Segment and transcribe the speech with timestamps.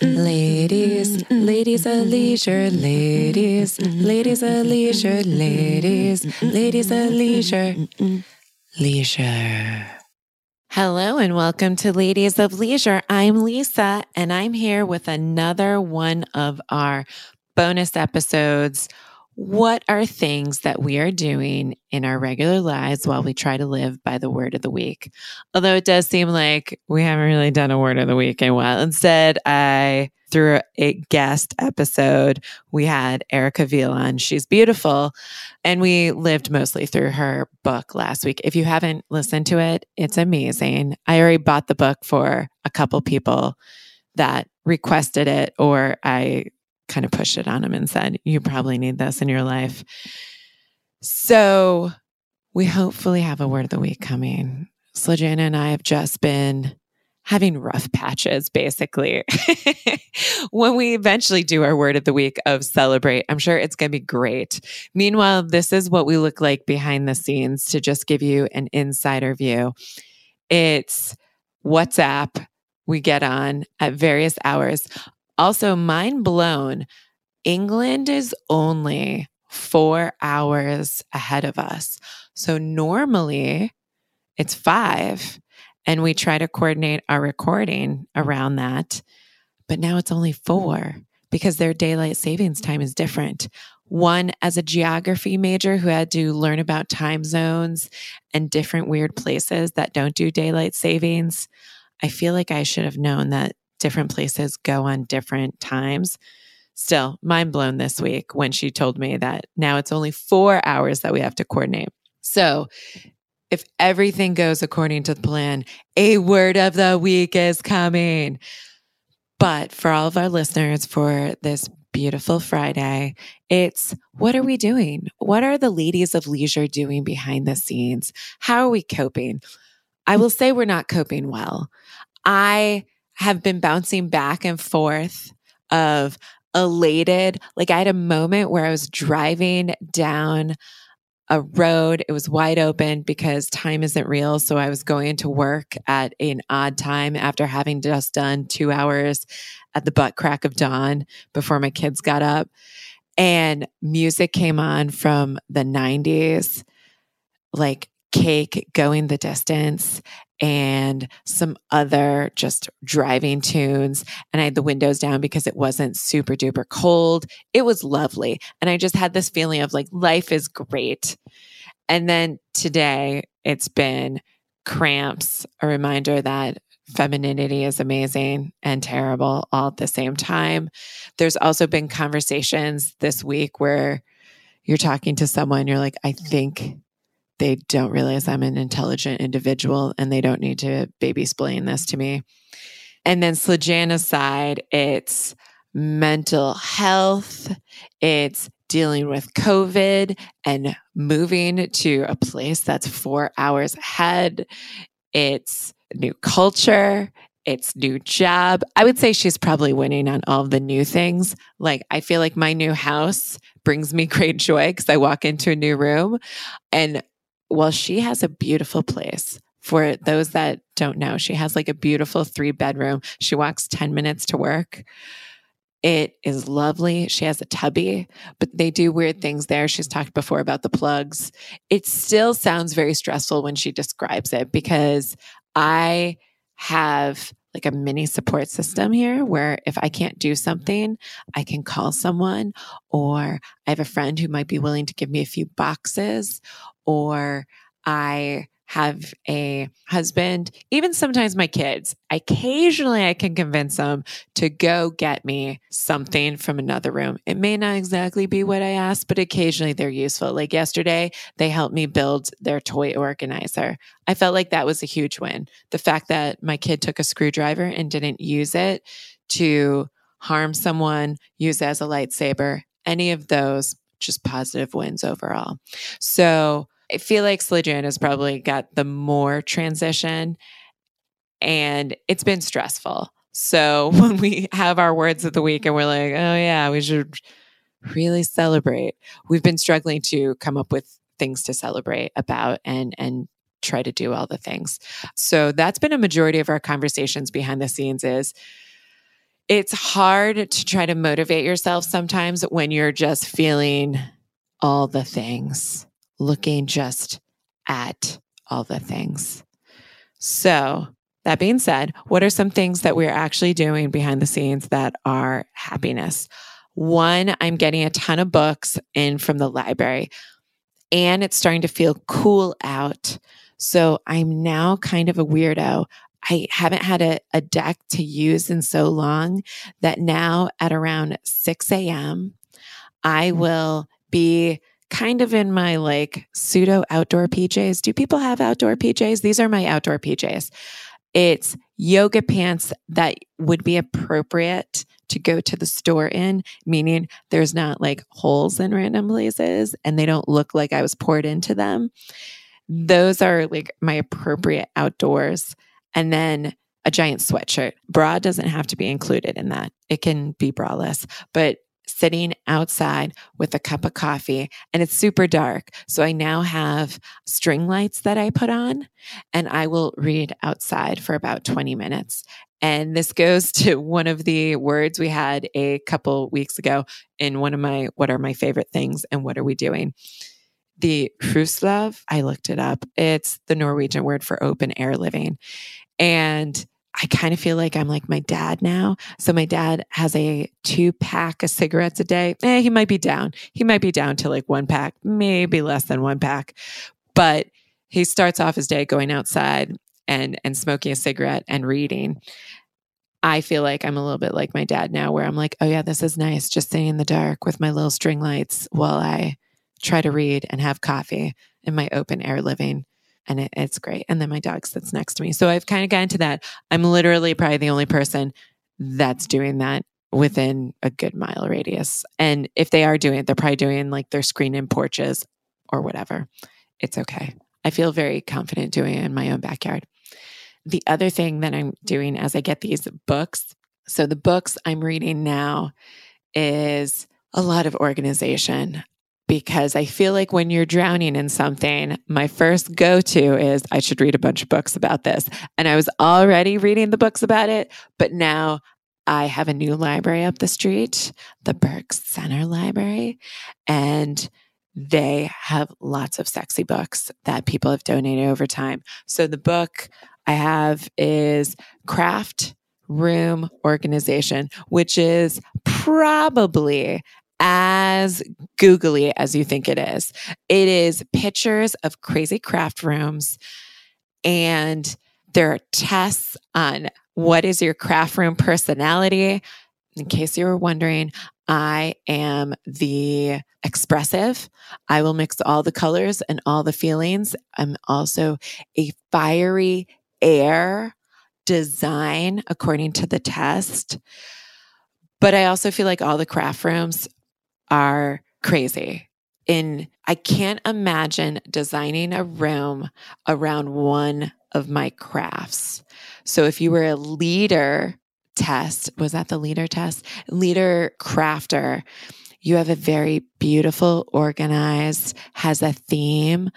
[0.00, 7.74] Ladies, ladies of leisure, ladies, ladies of leisure, ladies, ladies of leisure,
[8.80, 9.86] leisure.
[10.70, 13.02] Hello and welcome to Ladies of Leisure.
[13.10, 17.04] I'm Lisa and I'm here with another one of our
[17.54, 18.88] bonus episodes
[19.36, 23.66] what are things that we are doing in our regular lives while we try to
[23.66, 25.12] live by the word of the week?
[25.54, 28.48] Although it does seem like we haven't really done a word of the week in
[28.48, 28.80] a while.
[28.80, 32.42] Instead, I through a guest episode,
[32.72, 34.18] we had Erica Veal on.
[34.18, 35.12] She's beautiful.
[35.62, 38.40] And we lived mostly through her book last week.
[38.42, 40.96] If you haven't listened to it, it's amazing.
[41.06, 43.54] I already bought the book for a couple people
[44.16, 46.46] that requested it, or I
[46.88, 49.84] kind of pushed it on him and said, You probably need this in your life.
[51.02, 51.90] So
[52.54, 54.68] we hopefully have a word of the week coming.
[54.96, 56.76] Slajana and I have just been
[57.24, 59.24] having rough patches, basically.
[60.50, 63.90] when we eventually do our word of the week of celebrate, I'm sure it's going
[63.90, 64.60] to be great.
[64.94, 68.68] Meanwhile, this is what we look like behind the scenes to just give you an
[68.72, 69.72] insider view.
[70.50, 71.16] It's
[71.64, 72.46] WhatsApp
[72.86, 74.86] we get on at various hours.
[75.36, 76.86] Also, mind blown,
[77.44, 81.98] England is only four hours ahead of us.
[82.34, 83.72] So normally
[84.36, 85.40] it's five,
[85.86, 89.02] and we try to coordinate our recording around that.
[89.68, 90.96] But now it's only four
[91.30, 93.48] because their daylight savings time is different.
[93.84, 97.90] One, as a geography major who had to learn about time zones
[98.32, 101.48] and different weird places that don't do daylight savings,
[102.02, 103.52] I feel like I should have known that
[103.84, 106.16] different places go on different times.
[106.74, 111.00] Still, mind blown this week when she told me that now it's only four hours
[111.00, 111.90] that we have to coordinate.
[112.22, 112.68] So,
[113.50, 115.66] if everything goes according to the plan,
[115.98, 118.38] a word of the week is coming.
[119.38, 123.16] But for all of our listeners, for this beautiful Friday,
[123.50, 125.08] it's what are we doing?
[125.18, 128.14] What are the ladies of leisure doing behind the scenes?
[128.38, 129.42] How are we coping?
[130.06, 131.68] I will say we're not coping well.
[132.24, 135.32] I have been bouncing back and forth
[135.70, 136.18] of
[136.54, 137.40] elated.
[137.56, 140.54] Like I had a moment where I was driving down
[141.30, 142.04] a road.
[142.06, 144.38] It was wide open because time isn't real.
[144.38, 148.70] So I was going to work at an odd time after having just done two
[148.70, 149.26] hours
[149.74, 152.48] at the butt crack of dawn before my kids got up.
[153.16, 156.62] And music came on from the 90s,
[157.52, 160.02] like cake going the distance
[160.40, 164.04] and some other just driving tunes.
[164.32, 167.26] And I had the windows down because it wasn't super duper cold.
[167.52, 168.40] It was lovely.
[168.60, 171.16] And I just had this feeling of like life is great.
[171.88, 174.20] And then today it's been
[174.64, 176.58] cramps, a reminder that
[176.94, 180.68] femininity is amazing and terrible all at the same time.
[181.18, 184.02] There's also been conversations this week where
[184.64, 186.78] you're talking to someone, you're like, I think
[187.38, 191.86] they don't realize I'm an intelligent individual and they don't need to baby splain this
[191.86, 192.22] to me.
[193.04, 195.34] And then side, it's
[195.74, 197.54] mental health,
[198.00, 204.46] it's dealing with COVID and moving to a place that's four hours ahead.
[205.12, 207.10] It's new culture,
[207.44, 208.62] it's new job.
[208.74, 211.36] I would say she's probably winning on all the new things.
[211.58, 215.50] Like, I feel like my new house brings me great joy because I walk into
[215.50, 216.18] a new room
[216.72, 217.02] and
[217.54, 219.38] well, she has a beautiful place.
[219.60, 223.00] For those that don't know, she has like a beautiful three bedroom.
[223.20, 224.84] She walks 10 minutes to work.
[225.82, 227.08] It is lovely.
[227.08, 229.68] She has a tubby, but they do weird things there.
[229.68, 231.30] She's talked before about the plugs.
[231.70, 235.16] It still sounds very stressful when she describes it because
[235.54, 236.16] I
[236.56, 240.98] have like a mini support system here where if I can't do something,
[241.34, 242.52] I can call someone,
[242.90, 246.40] or I have a friend who might be willing to give me a few boxes,
[246.86, 247.46] or
[247.86, 251.94] I have a husband, even sometimes my kids.
[252.10, 254.04] Occasionally, I can convince them
[254.36, 257.18] to go get me something from another room.
[257.26, 260.32] It may not exactly be what I asked, but occasionally they're useful.
[260.32, 263.76] Like yesterday, they helped me build their toy organizer.
[264.08, 265.46] I felt like that was a huge win.
[265.70, 268.82] The fact that my kid took a screwdriver and didn't use it
[269.30, 269.88] to
[270.18, 275.58] harm someone, use as a lightsaber, any of those just positive wins overall.
[276.00, 280.36] So, I feel like Slijan has probably got the more transition
[281.40, 283.12] and it's been stressful.
[283.32, 286.80] So when we have our words of the week and we're like, oh yeah, we
[286.80, 287.14] should
[287.94, 288.94] really celebrate,
[289.28, 293.28] we've been struggling to come up with things to celebrate about and and
[293.62, 294.78] try to do all the things.
[295.16, 298.34] So that's been a majority of our conversations behind the scenes is
[299.48, 303.98] it's hard to try to motivate yourself sometimes when you're just feeling
[304.60, 305.86] all the things,
[306.18, 307.20] looking just
[307.66, 308.18] at
[308.48, 309.42] all the things.
[310.18, 310.88] So,
[311.24, 314.94] that being said, what are some things that we're actually doing behind the scenes that
[315.06, 316.28] are happiness?
[316.74, 320.10] One, I'm getting a ton of books in from the library
[320.92, 323.18] and it's starting to feel cool out.
[323.56, 325.86] So I'm now kind of a weirdo.
[326.22, 329.42] I haven't had a, a deck to use in so long
[329.80, 332.34] that now at around 6 a.m.,
[333.02, 333.36] I mm.
[333.36, 334.60] will be
[334.94, 337.82] kind of in my like pseudo outdoor PJs.
[337.82, 339.22] Do people have outdoor PJs?
[339.22, 340.52] These are my outdoor PJs.
[341.12, 347.54] It's yoga pants that would be appropriate to go to the store in, meaning there's
[347.54, 351.56] not like holes in random places and they don't look like I was poured into
[351.56, 351.90] them.
[352.68, 355.56] Those are like my appropriate outdoors.
[355.96, 356.54] And then
[356.84, 357.72] a giant sweatshirt.
[357.88, 359.72] Bra doesn't have to be included in that.
[359.88, 361.58] It can be braless, but
[361.94, 365.70] sitting outside with a cup of coffee and it's super dark.
[365.86, 368.88] So I now have string lights that I put on
[369.32, 372.24] and I will read outside for about 20 minutes.
[372.60, 376.84] And this goes to one of the words we had a couple weeks ago
[377.18, 379.94] in one of my what are my favorite things and what are we doing?
[380.78, 382.84] The friluftsliv, I looked it up.
[382.96, 385.38] It's the Norwegian word for open air living.
[386.00, 386.66] And
[387.02, 388.96] I kind of feel like I'm like my dad now.
[389.18, 392.36] So my dad has a two pack of cigarettes a day.
[392.42, 393.32] Eh, he might be down.
[393.52, 396.54] He might be down to like one pack, maybe less than one pack.
[397.14, 397.48] But
[397.88, 399.76] he starts off his day going outside
[400.06, 402.20] and and smoking a cigarette and reading.
[403.22, 405.66] I feel like I'm a little bit like my dad now where I'm like, "Oh
[405.66, 408.96] yeah, this is nice just sitting in the dark with my little string lights while
[408.98, 409.36] I
[409.82, 412.84] try to read and have coffee in my open air living."
[413.26, 414.04] And it, it's great.
[414.08, 415.32] And then my dog sits next to me.
[415.32, 416.44] So I've kind of gotten to that.
[416.70, 418.32] I'm literally probably the only person
[418.78, 422.04] that's doing that within a good mile radius.
[422.18, 425.26] And if they are doing it, they're probably doing like their screen in porches
[425.72, 426.28] or whatever.
[426.80, 427.34] It's okay.
[427.64, 429.86] I feel very confident doing it in my own backyard.
[430.66, 433.54] The other thing that I'm doing as I get these books,
[433.86, 435.72] so the books I'm reading now
[436.34, 438.84] is a lot of organization
[439.26, 443.80] because I feel like when you're drowning in something, my first go to is I
[443.80, 445.28] should read a bunch of books about this.
[445.56, 448.60] And I was already reading the books about it, but now
[449.06, 451.12] I have a new library up the street,
[451.42, 453.18] the Burke Centre Library,
[453.66, 454.28] and
[454.74, 458.82] they have lots of sexy books that people have donated over time.
[459.06, 459.88] So the book
[460.26, 461.54] I have is
[461.86, 462.54] Craft
[462.88, 467.02] Room Organization, which is probably
[467.40, 468.22] as
[468.58, 470.12] googly as you think it is.
[470.48, 473.38] It is pictures of crazy craft rooms
[474.24, 474.96] and
[475.34, 479.42] there are tests on what is your craft room personality.
[479.96, 481.12] In case you were wondering,
[481.46, 484.48] I am the expressive.
[484.88, 487.36] I will mix all the colors and all the feelings.
[487.56, 488.38] I'm also
[488.78, 489.86] a fiery
[490.22, 490.96] air
[491.46, 493.98] design according to the test.
[495.20, 497.08] But I also feel like all the craft rooms
[497.74, 499.08] are crazy.
[499.48, 502.88] In I can't imagine designing a room
[503.26, 505.82] around one of my crafts.
[506.24, 507.96] So if you were a leader
[508.36, 510.06] test, was that the leader test?
[510.28, 511.82] Leader crafter,
[512.40, 516.50] you have a very beautiful, organized, has a theme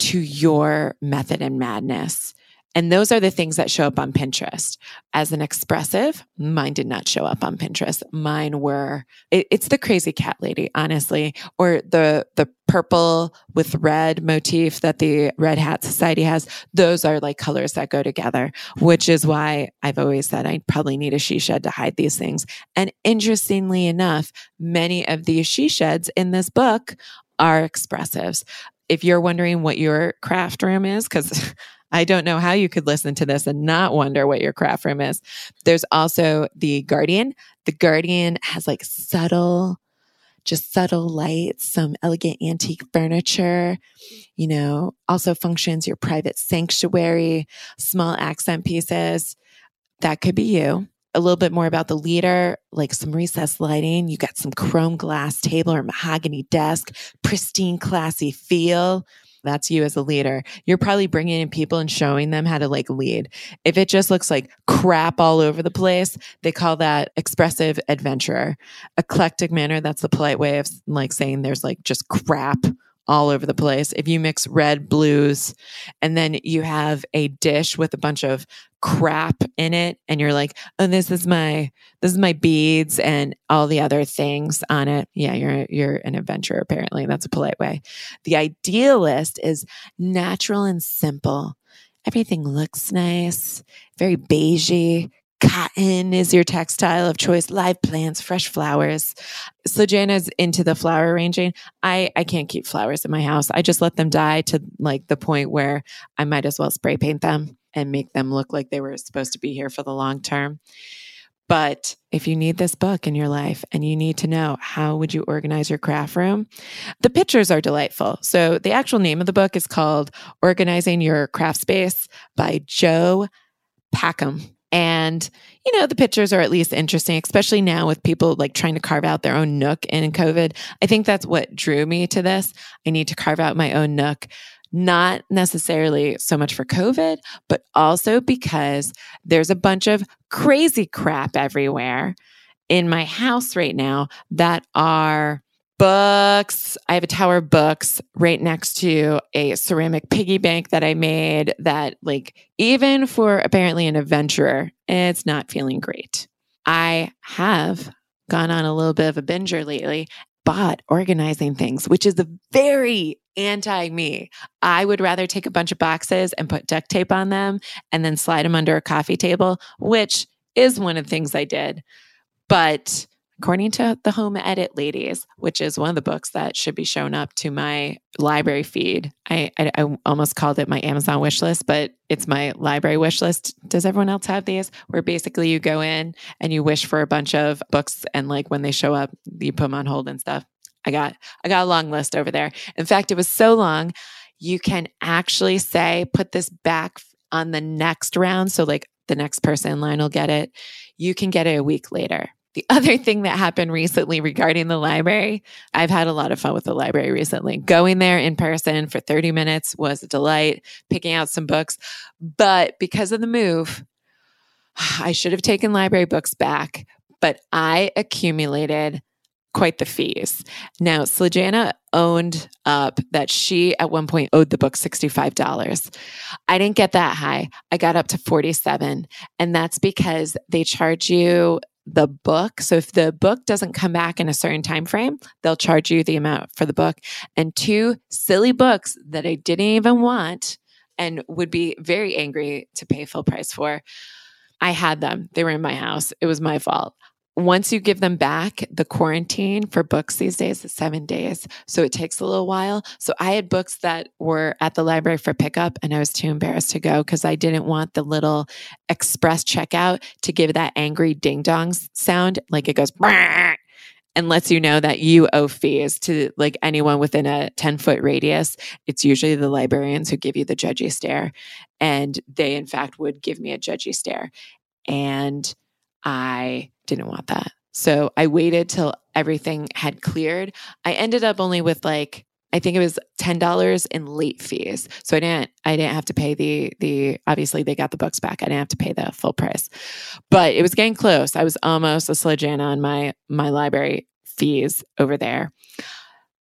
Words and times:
to 0.00 0.18
your 0.18 0.96
method 1.00 1.40
and 1.40 1.58
madness. 1.60 2.34
And 2.74 2.90
those 2.90 3.12
are 3.12 3.20
the 3.20 3.30
things 3.30 3.56
that 3.56 3.70
show 3.70 3.86
up 3.86 3.98
on 3.98 4.12
Pinterest. 4.12 4.78
As 5.12 5.32
an 5.32 5.42
expressive, 5.42 6.24
mine 6.38 6.72
did 6.72 6.86
not 6.86 7.06
show 7.06 7.24
up 7.24 7.44
on 7.44 7.58
Pinterest. 7.58 8.02
Mine 8.12 8.60
were 8.60 9.04
it, 9.30 9.46
it's 9.50 9.68
the 9.68 9.78
crazy 9.78 10.12
cat 10.12 10.36
lady, 10.40 10.70
honestly, 10.74 11.34
or 11.58 11.82
the 11.82 12.26
the 12.36 12.48
purple 12.68 13.34
with 13.54 13.74
red 13.76 14.22
motif 14.24 14.80
that 14.80 14.98
the 14.98 15.30
Red 15.36 15.58
Hat 15.58 15.84
Society 15.84 16.22
has. 16.22 16.48
Those 16.72 17.04
are 17.04 17.20
like 17.20 17.36
colors 17.36 17.72
that 17.74 17.90
go 17.90 18.02
together, 18.02 18.52
which 18.78 19.08
is 19.08 19.26
why 19.26 19.68
I've 19.82 19.98
always 19.98 20.28
said 20.28 20.46
I 20.46 20.60
probably 20.66 20.96
need 20.96 21.12
a 21.12 21.18
she 21.18 21.38
shed 21.38 21.64
to 21.64 21.70
hide 21.70 21.96
these 21.96 22.16
things. 22.16 22.46
And 22.74 22.90
interestingly 23.04 23.86
enough, 23.86 24.32
many 24.58 25.06
of 25.06 25.26
these 25.26 25.46
she 25.46 25.68
sheds 25.68 26.10
in 26.16 26.30
this 26.30 26.48
book 26.48 26.96
are 27.38 27.68
expressives. 27.68 28.44
If 28.88 29.04
you're 29.04 29.20
wondering 29.20 29.62
what 29.62 29.78
your 29.78 30.14
craft 30.22 30.62
room 30.62 30.84
is, 30.84 31.04
because 31.04 31.54
I 31.92 32.04
don't 32.04 32.24
know 32.24 32.38
how 32.38 32.52
you 32.52 32.70
could 32.70 32.86
listen 32.86 33.14
to 33.16 33.26
this 33.26 33.46
and 33.46 33.62
not 33.62 33.92
wonder 33.92 34.26
what 34.26 34.40
your 34.40 34.54
craft 34.54 34.86
room 34.86 35.00
is. 35.00 35.20
There's 35.66 35.84
also 35.92 36.48
the 36.56 36.82
Guardian. 36.82 37.34
The 37.66 37.72
Guardian 37.72 38.38
has 38.42 38.66
like 38.66 38.82
subtle, 38.82 39.78
just 40.44 40.72
subtle 40.72 41.08
lights, 41.08 41.70
some 41.70 41.94
elegant 42.02 42.38
antique 42.42 42.82
furniture, 42.94 43.76
you 44.36 44.48
know, 44.48 44.94
also 45.06 45.34
functions 45.34 45.86
your 45.86 45.96
private 45.96 46.38
sanctuary, 46.38 47.46
small 47.78 48.16
accent 48.18 48.64
pieces. 48.64 49.36
That 50.00 50.22
could 50.22 50.34
be 50.34 50.44
you. 50.44 50.88
A 51.14 51.20
little 51.20 51.36
bit 51.36 51.52
more 51.52 51.66
about 51.66 51.88
the 51.88 51.96
leader, 51.96 52.56
like 52.72 52.94
some 52.94 53.12
recessed 53.12 53.60
lighting. 53.60 54.08
You 54.08 54.16
got 54.16 54.38
some 54.38 54.50
chrome 54.50 54.96
glass 54.96 55.42
table 55.42 55.74
or 55.74 55.82
mahogany 55.82 56.44
desk, 56.44 56.96
pristine, 57.22 57.76
classy 57.76 58.30
feel 58.30 59.06
that's 59.44 59.70
you 59.70 59.82
as 59.84 59.96
a 59.96 60.02
leader. 60.02 60.42
You're 60.66 60.78
probably 60.78 61.06
bringing 61.06 61.40
in 61.40 61.48
people 61.48 61.78
and 61.78 61.90
showing 61.90 62.30
them 62.30 62.44
how 62.44 62.58
to 62.58 62.68
like 62.68 62.88
lead. 62.88 63.28
If 63.64 63.76
it 63.76 63.88
just 63.88 64.10
looks 64.10 64.30
like 64.30 64.50
crap 64.66 65.20
all 65.20 65.40
over 65.40 65.62
the 65.62 65.70
place, 65.70 66.16
they 66.42 66.52
call 66.52 66.76
that 66.76 67.12
expressive 67.16 67.78
adventurer. 67.88 68.56
Eclectic 68.96 69.50
manner, 69.50 69.80
that's 69.80 70.02
the 70.02 70.08
polite 70.08 70.38
way 70.38 70.58
of 70.58 70.68
like 70.86 71.12
saying 71.12 71.42
there's 71.42 71.64
like 71.64 71.82
just 71.82 72.08
crap 72.08 72.58
all 73.12 73.28
over 73.28 73.44
the 73.44 73.52
place. 73.54 73.92
If 73.92 74.08
you 74.08 74.18
mix 74.18 74.46
red, 74.46 74.88
blues, 74.88 75.54
and 76.00 76.16
then 76.16 76.38
you 76.42 76.62
have 76.62 77.04
a 77.12 77.28
dish 77.28 77.76
with 77.76 77.92
a 77.92 77.98
bunch 77.98 78.24
of 78.24 78.46
crap 78.80 79.44
in 79.58 79.74
it 79.74 79.98
and 80.08 80.18
you're 80.18 80.32
like, 80.32 80.56
"Oh, 80.78 80.86
this 80.86 81.10
is 81.10 81.26
my 81.26 81.70
this 82.00 82.10
is 82.10 82.18
my 82.18 82.32
beads 82.32 82.98
and 82.98 83.36
all 83.50 83.66
the 83.66 83.80
other 83.80 84.06
things 84.06 84.64
on 84.70 84.88
it." 84.88 85.08
Yeah, 85.14 85.34
you're 85.34 85.66
you're 85.68 86.00
an 86.04 86.14
adventurer 86.14 86.58
apparently. 86.60 87.04
That's 87.04 87.26
a 87.26 87.28
polite 87.28 87.60
way. 87.60 87.82
The 88.24 88.36
idealist 88.36 89.38
is 89.42 89.66
natural 89.98 90.64
and 90.64 90.82
simple. 90.82 91.54
Everything 92.06 92.42
looks 92.42 92.90
nice, 92.92 93.62
very 93.98 94.16
beigey, 94.16 95.10
Cotton 95.42 96.14
is 96.14 96.32
your 96.32 96.44
textile 96.44 97.08
of 97.08 97.18
choice, 97.18 97.50
live 97.50 97.82
plants, 97.82 98.20
fresh 98.20 98.46
flowers. 98.46 99.14
So 99.66 99.84
Jana's 99.84 100.28
into 100.38 100.62
the 100.62 100.76
flower 100.76 101.12
arranging. 101.12 101.52
I, 101.82 102.12
I 102.14 102.22
can't 102.22 102.48
keep 102.48 102.64
flowers 102.64 103.04
in 103.04 103.10
my 103.10 103.22
house. 103.22 103.50
I 103.50 103.62
just 103.62 103.80
let 103.80 103.96
them 103.96 104.08
die 104.08 104.42
to 104.42 104.62
like 104.78 105.08
the 105.08 105.16
point 105.16 105.50
where 105.50 105.82
I 106.16 106.24
might 106.24 106.46
as 106.46 106.60
well 106.60 106.70
spray 106.70 106.96
paint 106.96 107.22
them 107.22 107.58
and 107.74 107.90
make 107.90 108.12
them 108.12 108.32
look 108.32 108.52
like 108.52 108.70
they 108.70 108.80
were 108.80 108.96
supposed 108.96 109.32
to 109.32 109.40
be 109.40 109.52
here 109.52 109.68
for 109.68 109.82
the 109.82 109.92
long 109.92 110.20
term. 110.22 110.60
But 111.48 111.96
if 112.12 112.28
you 112.28 112.36
need 112.36 112.56
this 112.56 112.76
book 112.76 113.08
in 113.08 113.16
your 113.16 113.28
life 113.28 113.64
and 113.72 113.84
you 113.84 113.96
need 113.96 114.18
to 114.18 114.28
know 114.28 114.56
how 114.60 114.96
would 114.96 115.12
you 115.12 115.24
organize 115.26 115.68
your 115.68 115.78
craft 115.78 116.14
room, 116.14 116.46
the 117.00 117.10
pictures 117.10 117.50
are 117.50 117.60
delightful. 117.60 118.18
So 118.22 118.58
the 118.58 118.70
actual 118.70 119.00
name 119.00 119.20
of 119.20 119.26
the 119.26 119.32
book 119.32 119.56
is 119.56 119.66
called 119.66 120.12
Organizing 120.40 121.00
Your 121.00 121.26
Craft 121.26 121.60
Space 121.60 122.06
by 122.36 122.62
Jo 122.64 123.26
Packham. 123.92 124.51
And, 124.72 125.28
you 125.66 125.78
know, 125.78 125.86
the 125.86 125.94
pictures 125.94 126.32
are 126.32 126.40
at 126.40 126.50
least 126.50 126.72
interesting, 126.72 127.20
especially 127.22 127.60
now 127.60 127.86
with 127.86 128.02
people 128.02 128.34
like 128.36 128.54
trying 128.54 128.74
to 128.74 128.80
carve 128.80 129.04
out 129.04 129.22
their 129.22 129.36
own 129.36 129.58
nook 129.58 129.84
in 129.86 130.10
COVID. 130.10 130.56
I 130.80 130.86
think 130.86 131.04
that's 131.04 131.26
what 131.26 131.54
drew 131.54 131.84
me 131.84 132.06
to 132.08 132.22
this. 132.22 132.54
I 132.86 132.90
need 132.90 133.08
to 133.08 133.14
carve 133.14 133.38
out 133.38 133.56
my 133.56 133.74
own 133.74 133.94
nook, 133.94 134.26
not 134.72 135.22
necessarily 135.30 136.16
so 136.18 136.38
much 136.38 136.54
for 136.54 136.64
COVID, 136.64 137.18
but 137.48 137.64
also 137.74 138.20
because 138.20 138.94
there's 139.24 139.50
a 139.50 139.54
bunch 139.54 139.86
of 139.86 140.02
crazy 140.30 140.86
crap 140.86 141.36
everywhere 141.36 142.16
in 142.70 142.88
my 142.88 143.04
house 143.04 143.54
right 143.54 143.76
now 143.76 144.08
that 144.30 144.66
are 144.74 145.42
books. 145.82 146.78
I 146.88 146.94
have 146.94 147.02
a 147.02 147.08
tower 147.08 147.38
of 147.38 147.50
books 147.50 148.00
right 148.14 148.40
next 148.40 148.74
to 148.74 149.18
a 149.34 149.56
ceramic 149.56 150.08
piggy 150.10 150.38
bank 150.38 150.68
that 150.68 150.84
I 150.84 150.94
made 150.94 151.56
that, 151.58 151.96
like, 152.02 152.36
even 152.56 153.08
for 153.08 153.38
apparently 153.38 153.88
an 153.88 153.96
adventurer, 153.96 154.70
it's 154.86 155.26
not 155.26 155.50
feeling 155.50 155.80
great. 155.80 156.28
I 156.64 157.10
have 157.22 157.92
gone 158.30 158.52
on 158.52 158.64
a 158.64 158.72
little 158.72 158.94
bit 158.94 159.08
of 159.08 159.18
a 159.18 159.22
binger 159.22 159.66
lately, 159.66 160.06
but 160.44 160.82
organizing 160.88 161.56
things, 161.56 161.88
which 161.88 162.06
is 162.06 162.16
a 162.20 162.28
very 162.52 163.18
anti 163.36 163.88
me. 163.88 164.30
I 164.62 164.84
would 164.84 165.00
rather 165.00 165.26
take 165.26 165.46
a 165.46 165.50
bunch 165.50 165.72
of 165.72 165.78
boxes 165.78 166.32
and 166.34 166.48
put 166.48 166.68
duct 166.68 166.90
tape 166.90 167.10
on 167.10 167.30
them 167.30 167.58
and 167.90 168.04
then 168.04 168.16
slide 168.16 168.44
them 168.44 168.54
under 168.54 168.76
a 168.76 168.82
coffee 168.82 169.16
table, 169.16 169.58
which 169.80 170.28
is 170.54 170.78
one 170.78 170.96
of 170.96 171.06
the 171.06 171.10
things 171.10 171.34
I 171.34 171.42
did. 171.42 171.82
But 172.48 173.08
according 173.42 173.72
to 173.72 173.98
the 174.04 174.12
Home 174.12 174.36
Edit 174.36 174.76
Ladies, 174.76 175.26
which 175.36 175.60
is 175.60 175.76
one 175.76 175.88
of 175.88 175.96
the 175.96 176.00
books 176.00 176.30
that 176.30 176.56
should 176.56 176.76
be 176.76 176.84
shown 176.84 177.12
up 177.12 177.34
to 177.34 177.50
my 177.50 177.98
library 178.16 178.62
feed. 178.62 179.12
I, 179.28 179.50
I, 179.58 179.72
I, 179.76 179.98
almost 180.06 180.36
called 180.36 180.60
it 180.60 180.68
my 180.68 180.80
Amazon 180.84 181.18
wish 181.18 181.42
list, 181.42 181.66
but 181.66 181.90
it's 182.08 182.28
my 182.28 182.52
library 182.54 182.98
wish 182.98 183.20
list. 183.20 183.58
Does 183.68 183.84
everyone 183.84 184.08
else 184.08 184.26
have 184.26 184.44
these? 184.44 184.70
Where 184.86 185.02
basically 185.02 185.48
you 185.48 185.58
go 185.58 185.80
in 185.80 186.14
and 186.38 186.52
you 186.52 186.62
wish 186.62 186.86
for 186.86 187.00
a 187.00 187.06
bunch 187.08 187.34
of 187.34 187.60
books, 187.72 188.04
and 188.14 188.28
like 188.28 188.48
when 188.48 188.62
they 188.62 188.70
show 188.70 188.94
up, 188.94 189.10
you 189.40 189.52
put 189.52 189.64
them 189.64 189.74
on 189.74 189.86
hold 189.86 190.08
and 190.08 190.20
stuff. 190.20 190.44
I 190.84 190.92
got 190.92 191.16
I 191.44 191.48
got 191.48 191.64
a 191.64 191.66
long 191.66 191.90
list 191.90 192.14
over 192.14 192.30
there. 192.30 192.52
In 192.76 192.86
fact, 192.86 193.10
it 193.10 193.16
was 193.16 193.26
so 193.26 193.54
long, 193.54 193.92
you 194.38 194.60
can 194.60 194.86
actually 195.00 195.58
say 195.58 196.06
put 196.14 196.30
this 196.30 196.48
back 196.48 197.00
on 197.32 197.50
the 197.50 197.60
next 197.60 198.16
round. 198.16 198.52
So 198.52 198.62
like 198.62 198.88
the 199.08 199.16
next 199.16 199.40
person 199.40 199.72
in 199.72 199.80
line 199.80 199.98
will 199.98 200.08
get 200.08 200.30
it. 200.30 200.52
You 200.96 201.12
can 201.12 201.30
get 201.30 201.48
it 201.48 201.58
a 201.58 201.64
week 201.64 201.90
later. 201.90 202.30
The 202.54 202.66
other 202.70 202.98
thing 202.98 203.22
that 203.22 203.38
happened 203.38 203.72
recently 203.72 204.20
regarding 204.20 204.68
the 204.68 204.78
library, 204.78 205.42
I've 205.72 205.90
had 205.90 206.06
a 206.06 206.12
lot 206.12 206.32
of 206.32 206.40
fun 206.40 206.54
with 206.54 206.64
the 206.64 206.74
library 206.74 207.12
recently. 207.12 207.58
Going 207.58 207.98
there 207.98 208.18
in 208.18 208.36
person 208.36 208.88
for 208.88 209.00
30 209.00 209.32
minutes 209.32 209.76
was 209.76 210.02
a 210.02 210.08
delight, 210.08 210.64
picking 210.90 211.12
out 211.12 211.28
some 211.28 211.46
books. 211.46 211.78
But 212.20 212.78
because 212.78 213.12
of 213.12 213.20
the 213.20 213.26
move, 213.26 213.84
I 215.00 215.12
should 215.12 215.32
have 215.32 215.42
taken 215.42 215.72
library 215.72 216.06
books 216.06 216.34
back, 216.34 216.86
but 217.20 217.40
I 217.52 217.90
accumulated 217.96 219.02
quite 219.54 219.78
the 219.78 219.84
fees. 219.84 220.42
Now, 220.80 221.02
Slajana 221.02 221.72
owned 221.92 222.48
up 222.64 223.00
that 223.10 223.30
she 223.30 223.76
at 223.78 223.90
one 223.90 224.06
point 224.06 224.30
owed 224.32 224.50
the 224.50 224.56
book 224.56 224.76
$65. 224.76 225.94
I 226.48 226.58
didn't 226.58 226.76
get 226.76 226.92
that 226.92 227.16
high. 227.16 227.50
I 227.70 227.76
got 227.76 227.96
up 227.96 228.08
to 228.08 228.18
47 228.18 229.06
and 229.38 229.54
that's 229.54 229.78
because 229.78 230.36
they 230.48 230.64
charge 230.64 231.10
you 231.10 231.60
the 231.86 232.06
book. 232.06 232.60
So 232.60 232.76
if 232.76 232.92
the 232.92 233.12
book 233.12 233.44
doesn't 233.44 233.72
come 233.72 233.92
back 233.92 234.20
in 234.20 234.28
a 234.28 234.34
certain 234.34 234.62
time 234.62 234.84
frame, 234.84 235.18
they'll 235.42 235.56
charge 235.56 235.90
you 235.90 236.04
the 236.04 236.16
amount 236.16 236.50
for 236.54 236.64
the 236.66 236.72
book. 236.72 236.96
And 237.36 237.54
two 237.54 237.96
silly 238.10 238.52
books 238.52 238.96
that 239.08 239.26
I 239.26 239.34
didn't 239.34 239.66
even 239.66 240.00
want 240.00 240.58
and 240.98 241.24
would 241.28 241.50
be 241.50 241.74
very 241.78 242.16
angry 242.16 242.68
to 242.76 242.86
pay 242.86 243.04
full 243.04 243.24
price 243.24 243.52
for. 243.52 243.82
I 244.60 244.70
had 244.70 245.00
them. 245.00 245.28
They 245.34 245.42
were 245.42 245.50
in 245.50 245.60
my 245.60 245.74
house. 245.74 246.12
It 246.20 246.26
was 246.26 246.40
my 246.40 246.58
fault 246.58 246.94
once 247.36 247.72
you 247.72 247.80
give 247.80 248.00
them 248.00 248.16
back, 248.16 248.64
the 248.70 248.84
quarantine 248.84 249.66
for 249.66 249.82
books 249.82 250.16
these 250.16 250.36
days 250.36 250.64
is 250.64 250.72
seven 250.72 251.06
days. 251.06 251.46
So 251.66 251.82
it 251.82 251.92
takes 251.92 252.20
a 252.20 252.26
little 252.26 252.46
while. 252.46 252.84
So 252.98 253.14
I 253.18 253.32
had 253.32 253.48
books 253.48 253.78
that 253.78 254.10
were 254.18 254.54
at 254.60 254.74
the 254.74 254.82
library 254.82 255.16
for 255.16 255.32
pickup 255.32 255.78
and 255.82 255.94
I 255.94 255.98
was 255.98 256.12
too 256.12 256.28
embarrassed 256.28 256.70
to 256.72 256.80
go 256.80 257.02
because 257.02 257.24
I 257.24 257.36
didn't 257.36 257.64
want 257.64 257.94
the 257.94 258.02
little 258.02 258.46
express 258.88 259.44
checkout 259.44 260.02
to 260.22 260.32
give 260.32 260.52
that 260.54 260.72
angry 260.76 261.14
ding 261.14 261.42
dong 261.42 261.72
sound. 261.94 262.38
Like 262.50 262.68
it 262.68 262.76
goes 262.76 262.92
and 264.14 264.28
lets 264.28 264.50
you 264.50 264.60
know 264.60 264.78
that 264.78 264.98
you 264.98 265.28
owe 265.32 265.48
fees 265.48 265.98
to 266.00 266.30
like 266.36 266.58
anyone 266.62 266.98
within 266.98 267.24
a 267.24 267.48
10 267.50 267.78
foot 267.78 268.02
radius. 268.02 268.56
It's 268.86 269.04
usually 269.04 269.36
the 269.36 269.48
librarians 269.48 270.10
who 270.10 270.18
give 270.18 270.36
you 270.36 270.44
the 270.44 270.56
judgy 270.56 270.92
stare. 270.92 271.32
And 271.80 272.18
they, 272.32 272.56
in 272.56 272.66
fact, 272.66 272.98
would 272.98 273.22
give 273.22 273.40
me 273.40 273.52
a 273.52 273.58
judgy 273.58 273.94
stare. 273.94 274.30
And 274.86 275.52
I 276.04 276.70
didn't 276.86 277.06
want 277.08 277.28
that. 277.28 277.52
So 277.72 278.12
I 278.16 278.26
waited 278.26 278.68
till 278.68 278.94
everything 279.14 279.68
had 279.74 280.02
cleared. 280.02 280.54
I 280.84 280.92
ended 280.92 281.24
up 281.24 281.40
only 281.40 281.60
with 281.60 281.84
like 281.84 282.26
I 282.52 282.58
think 282.58 282.76
it 282.76 282.80
was 282.80 282.98
ten 283.16 283.38
dollars 283.38 283.86
in 283.86 284.06
late 284.06 284.42
fees. 284.42 284.88
So 285.04 285.16
I 285.16 285.20
didn't 285.20 285.50
I 285.64 285.76
didn't 285.76 285.94
have 285.94 286.04
to 286.06 286.14
pay 286.14 286.34
the 286.34 286.72
the 286.80 287.18
obviously 287.26 287.62
they 287.62 287.74
got 287.74 287.90
the 287.90 287.96
books 287.96 288.20
back. 288.20 288.42
I 288.42 288.46
didn't 288.46 288.58
have 288.58 288.68
to 288.68 288.76
pay 288.76 288.92
the 288.92 289.10
full 289.12 289.32
price. 289.32 289.70
But 290.30 290.54
it 290.54 290.62
was 290.62 290.74
getting 290.74 290.94
close. 290.94 291.34
I 291.34 291.44
was 291.44 291.56
almost 291.62 292.08
a 292.10 292.12
slajana 292.12 292.60
on 292.60 292.80
my 292.80 293.14
my 293.28 293.48
library 293.48 294.06
fees 294.24 294.84
over 294.98 295.16
there. 295.16 295.52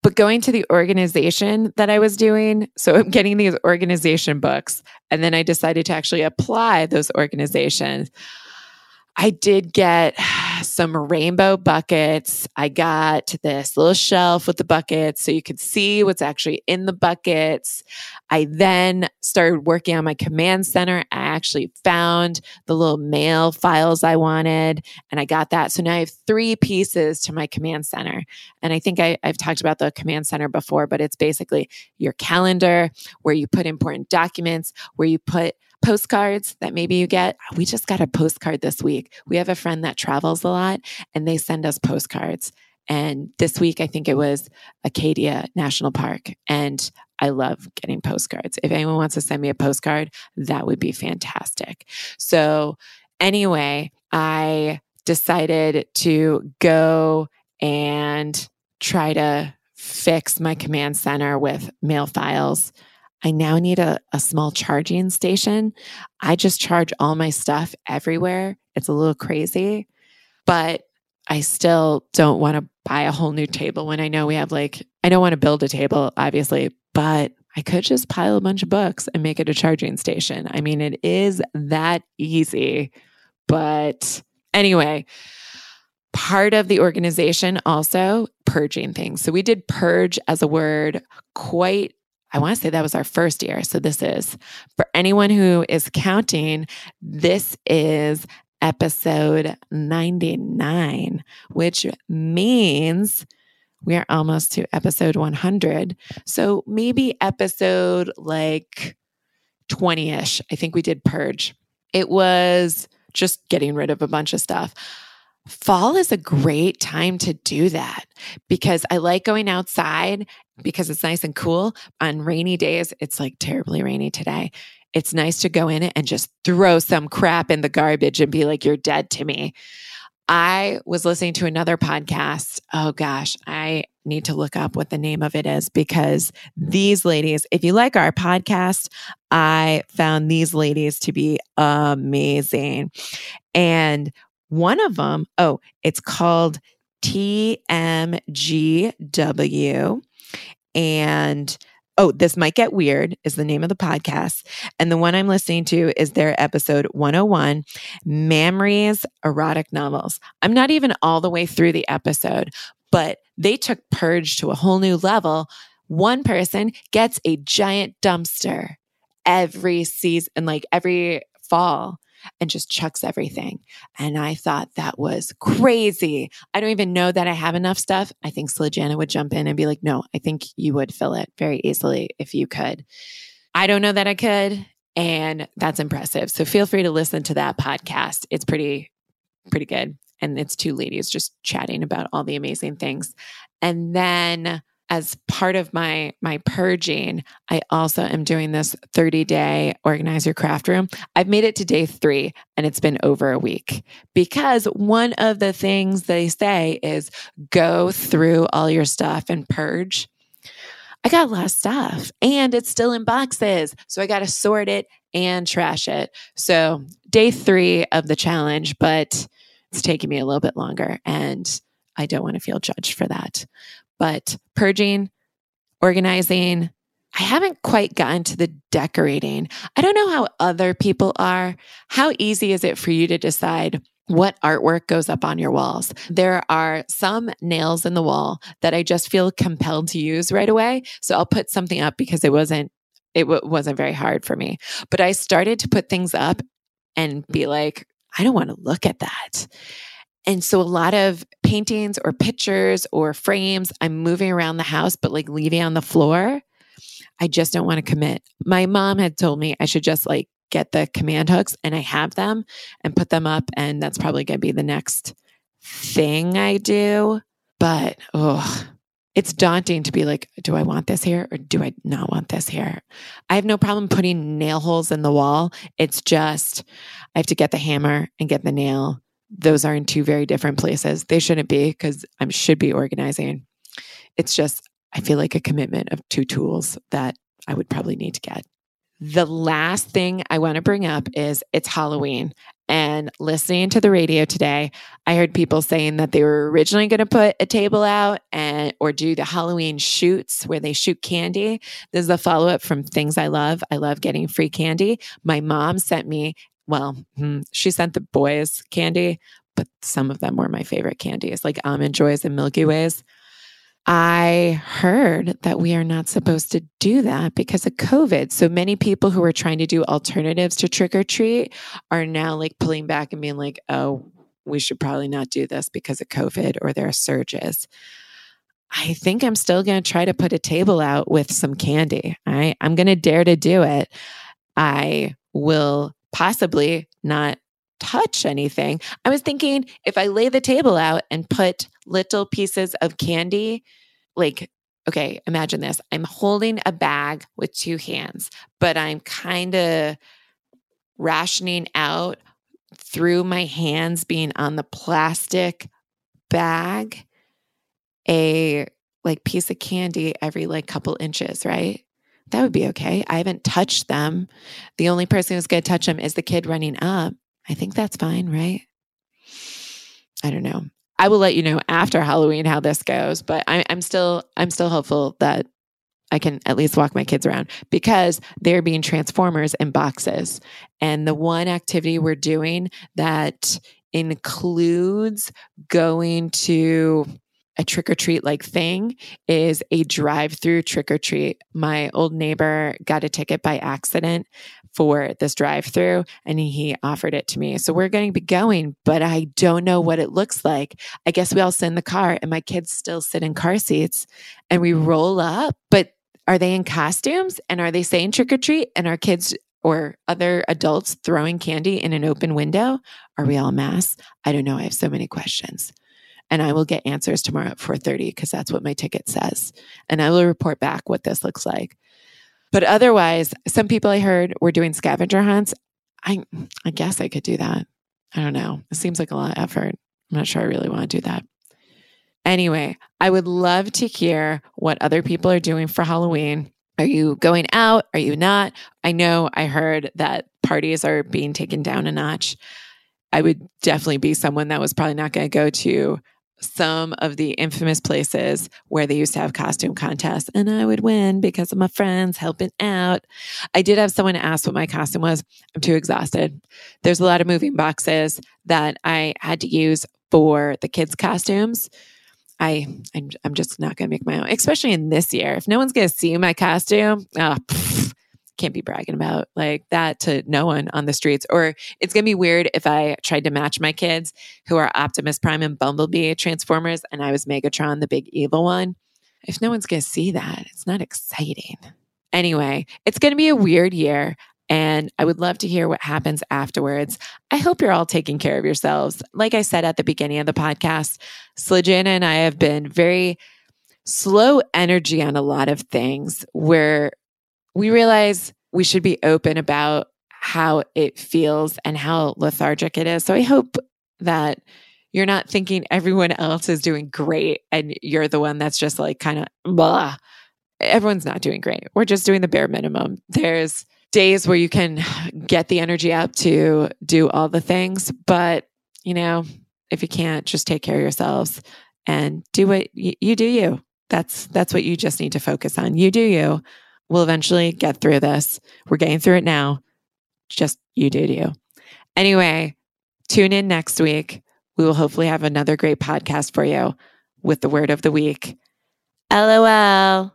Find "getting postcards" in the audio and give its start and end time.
47.76-48.58